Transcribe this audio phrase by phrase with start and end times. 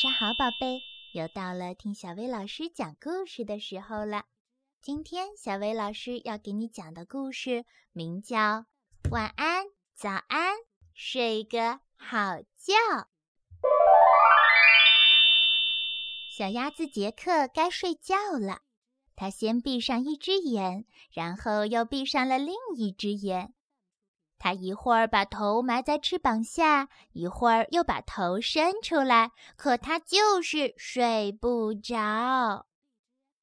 [0.00, 0.80] 上好，宝贝！
[1.12, 4.24] 又到了听小薇老师讲故事的时候了。
[4.80, 8.38] 今天小薇老师要给你讲的故事名叫
[9.10, 10.54] 《晚安，早安，
[10.94, 12.72] 睡个好觉》。
[16.34, 18.62] 小鸭子杰克该睡觉了，
[19.14, 23.52] 他先闭上一只眼，然后又闭上了另一只眼。
[24.40, 32.64] 他一会儿把头埋在翅膀下，一会儿又把头伸出来，可他就是睡不着。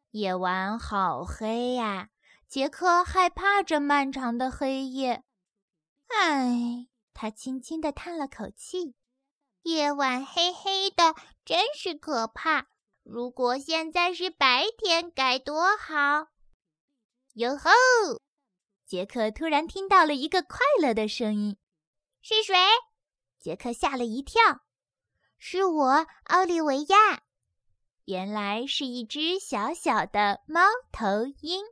[0.09, 2.09] 夜晚好黑呀，
[2.47, 5.23] 杰克害怕这漫长的黑夜。
[6.07, 8.95] 唉，他轻轻地叹了口气。
[9.61, 11.13] 夜晚黑黑的，
[11.45, 12.69] 真是可怕。
[13.03, 16.29] 如果现在是白天，该多好！
[17.33, 17.69] 哟吼！
[18.87, 21.57] 杰克突然听到了一个快乐的声音
[22.23, 22.55] ：“是谁？”
[23.37, 24.61] 杰克吓了一跳
[25.37, 27.23] ，“是我，奥利维亚。”
[28.05, 30.61] 原来是一只小小的猫
[30.93, 31.65] 头鹰。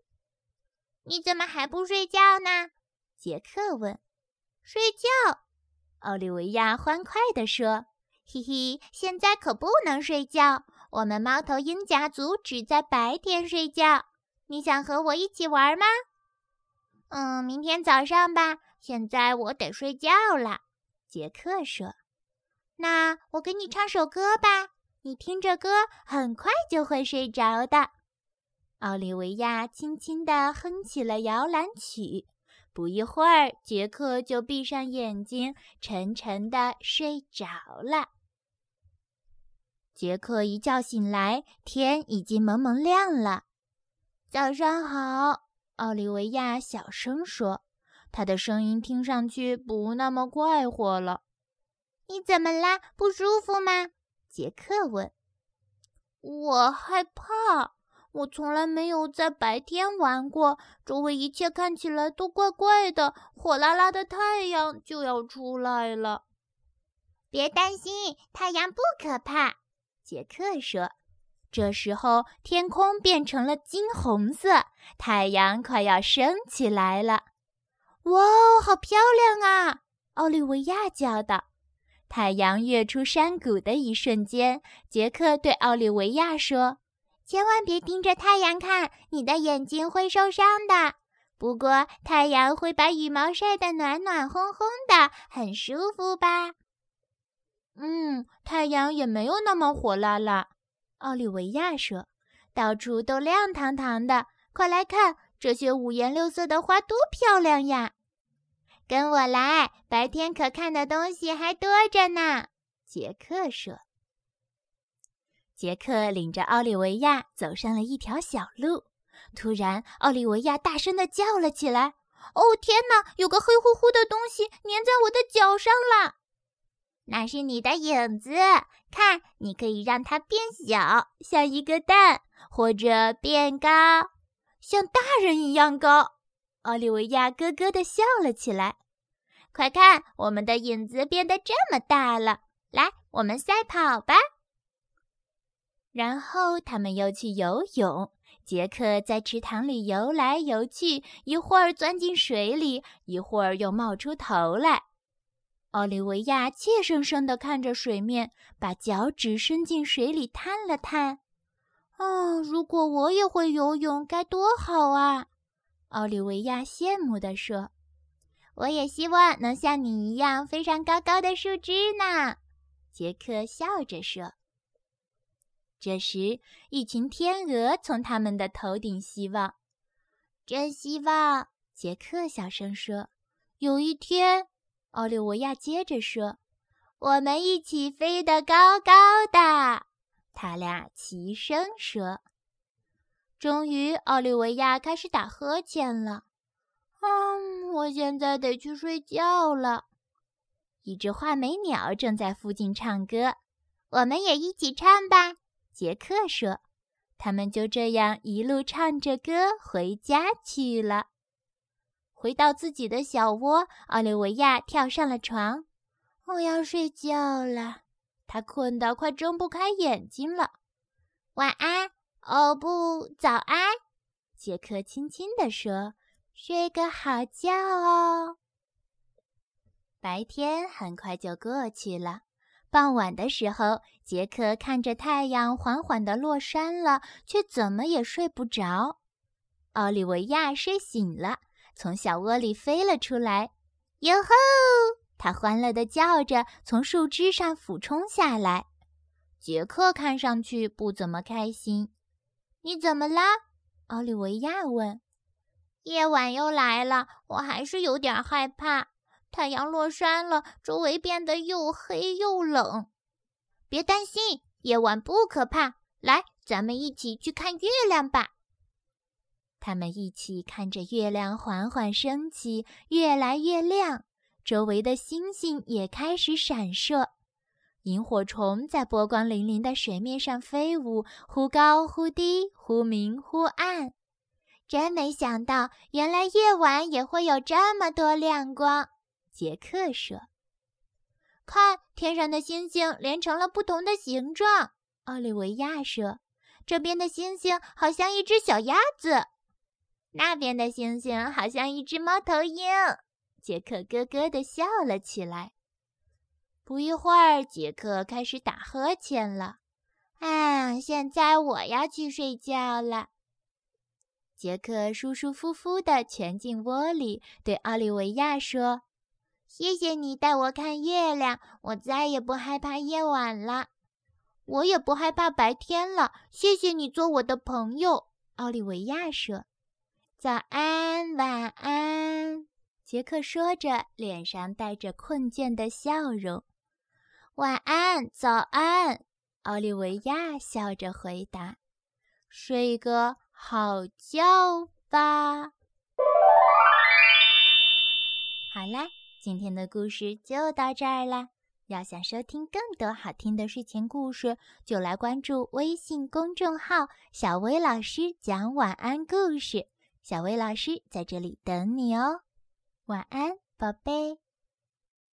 [1.08, 2.72] “你怎么还不睡觉呢？”
[3.18, 3.98] 杰克问。
[4.62, 5.40] “睡觉。”
[6.06, 7.86] 奥利维亚欢快地说
[8.28, 10.66] ，“嘿嘿，现在可不能睡觉。
[10.92, 14.06] 我们猫头鹰家族只在白天睡觉。
[14.48, 15.86] 你想和我一起玩吗？”
[17.18, 18.58] 嗯，明天早上吧。
[18.82, 20.60] 现在我得睡觉了，
[21.08, 21.96] 杰克说。
[22.76, 25.70] 那我给你唱首歌吧，你听着歌，
[26.06, 27.92] 很快就会睡着的。
[28.80, 32.28] 奥利维亚轻轻地哼起了摇篮曲。
[32.74, 37.48] 不一会儿，杰克就闭上眼睛，沉沉地睡着
[37.82, 38.10] 了。
[39.94, 43.44] 杰克一觉醒来，天已经蒙蒙亮了。
[44.30, 45.45] 早上好。
[45.76, 47.64] 奥利维亚小声说
[48.12, 51.22] ：“他的声音听上去不那么快活了。
[52.08, 52.80] ”“你怎么啦？
[52.96, 53.90] 不舒服吗？”
[54.30, 55.12] 杰克问。
[56.22, 57.76] “我害怕，
[58.12, 66.24] 我从来没有在白天玩过，周围一切看起来都怪怪的，火辣辣的太阳就要出来了。
[67.30, 69.58] ”“别担心，太阳不可怕。”
[70.04, 70.92] 杰克说。
[71.56, 74.66] 这时候，天空变成了金红色，
[74.98, 77.22] 太阳快要升起来了。
[78.04, 78.22] 哇，
[78.62, 79.80] 好漂亮啊！
[80.16, 81.46] 奥利维亚叫道。
[82.10, 86.80] 太阳跃出山谷的一瞬间，杰克对奥利维亚说
[87.26, 90.96] ：“千万别盯着太阳看，你的眼睛会受伤的。
[91.38, 96.52] 不过，太阳会把羽毛晒得暖暖烘烘的，很舒服吧？”
[97.80, 100.50] 嗯，太阳也没有那么火辣辣。
[101.06, 102.08] 奥利维亚说
[102.52, 107.92] ：“到处都亮堂堂的，快来看这些五颜六色的花，多漂亮呀！”
[108.90, 112.48] 跟我来，白天可看的东西还多着呢。”
[112.90, 113.82] 杰克说。
[115.56, 118.86] 杰克领着奥利维亚走上了一条小路，
[119.36, 121.94] 突然，奥利维亚大声地叫了起来
[122.34, 123.14] ：“哦，天哪！
[123.18, 126.16] 有个黑乎乎的东西粘在我的脚上了！”
[127.06, 128.32] 那是你的影子，
[128.90, 133.70] 看，你可以让它变小，像一个蛋，或者变高，
[134.60, 136.14] 像大人一样高。
[136.64, 138.78] 奥利维亚咯咯地笑了起来。
[139.54, 142.40] 快看，我们的影子变得这么大了！
[142.72, 144.16] 来，我们赛跑吧。
[145.92, 148.12] 然后他们又去游泳。
[148.44, 154.84] 杰克在池塘里游来游去，一会儿钻进水里，一会儿又冒出头来。
[155.76, 161.20] 奥利维亚怯生生地看着水面，把脚趾伸进水里探了探。
[161.98, 165.28] 哦，如果我也会游泳，该多好啊！
[165.90, 167.72] 奥利维亚羡慕地说
[168.56, 172.38] ：“我也希望能像你一样飞上高高的树枝呢。”
[172.94, 174.32] 杰克笑着说。
[175.82, 179.56] 这时，一群天鹅从他们的头顶希望，
[180.46, 181.50] 真希望。
[181.74, 183.10] 杰克小声说
[183.60, 184.48] ：“有一天。”
[184.96, 186.38] 奥利维亚接着说
[187.00, 189.86] ：“我们一起飞得高高的。”
[190.34, 192.22] 他俩齐声说。
[193.38, 196.24] 终于，奥利维亚开始打呵欠了。
[197.02, 199.86] “嗯，我现在得去睡觉了。”
[200.84, 203.36] 一只画眉鸟正在附近唱歌
[203.92, 205.36] ，“我们也一起唱吧。”
[205.74, 206.62] 杰克说。
[207.18, 211.08] 他们就这样一路唱着歌回家去了。
[212.26, 215.66] 回到自己的小窝，奥利维亚跳上了床。
[216.24, 217.84] 我要睡觉了，
[218.26, 220.54] 他困得快睁不开眼睛了。
[221.36, 221.92] 晚安，
[222.24, 223.76] 哦不，早安，
[224.36, 225.94] 杰克轻轻地说
[226.34, 228.38] ：“睡个好觉哦。”
[230.02, 232.22] 白天很快就过去了，
[232.72, 238.98] 傍晚的时候，杰克看着太阳缓缓地落山了，却怎么也睡不着。
[239.74, 241.42] 奥利维亚睡醒了，
[241.76, 243.52] 从小窝里飞了出来。
[244.00, 244.30] 哟吼！
[245.18, 248.66] 他欢乐地叫着，从树枝上俯冲下来。
[249.40, 251.94] 杰克看上去不怎么开心。
[252.62, 253.24] 你怎么啦？
[253.88, 255.02] 奥利维亚问。
[255.84, 258.88] 夜晚又来了，我还是有点害怕。
[259.32, 262.88] 太阳落山了，周围变得又黑又冷。
[263.70, 265.76] 别担心，夜晚不可怕。
[266.00, 268.35] 来，咱们一起去看月亮吧。
[269.66, 274.06] 他们一起看着月亮缓缓升起，越来越亮，
[274.44, 277.08] 周围的星星也开始闪烁。
[277.82, 283.94] 萤火虫在波光粼粼的水面上飞舞，忽高忽低，忽明忽暗。
[284.68, 288.90] 真没想到，原来夜晚也会有这么多亮光。
[289.32, 290.28] 杰克说
[291.48, 294.74] ：“看，天上的星星连成了不同的形状。”
[295.06, 296.20] 奥利维亚说
[296.68, 299.26] ：“这边的星星好像一只小鸭子，
[300.18, 302.66] 那边的星星好像一只猫头鹰。”
[303.42, 305.52] 杰克咯咯地笑了起来。
[306.64, 309.58] 不一会儿，杰克开始打呵欠了。
[310.20, 313.10] 啊，现在我要去睡觉了。
[314.36, 318.82] 杰克舒舒服服地蜷进窝里，对奥利维亚说
[319.48, 323.68] ：“谢谢你带我看月亮，我再也不害怕夜晚了。
[324.46, 326.12] 我也不害怕白天了。
[326.32, 328.08] 谢谢你做我的朋友。”
[328.38, 329.46] 奥利维亚说
[330.18, 332.48] ：“早安，晚安。”
[332.84, 336.44] 杰克说着，脸上带着困倦的笑容。
[337.36, 339.04] 晚安，早安，
[339.44, 341.58] 奥利维亚笑着回答
[342.30, 345.52] ：“睡个好觉吧。”
[348.54, 348.88] 好啦，
[349.22, 351.30] 今天的故事就到这儿啦。
[351.68, 359.68] 要想收听更多好听的睡前故事，就来关注微信公众号“小薇老师讲晚安故事”。
[360.08, 362.22] 小薇老师在这里等你哦，
[362.86, 364.20] 晚安，宝贝。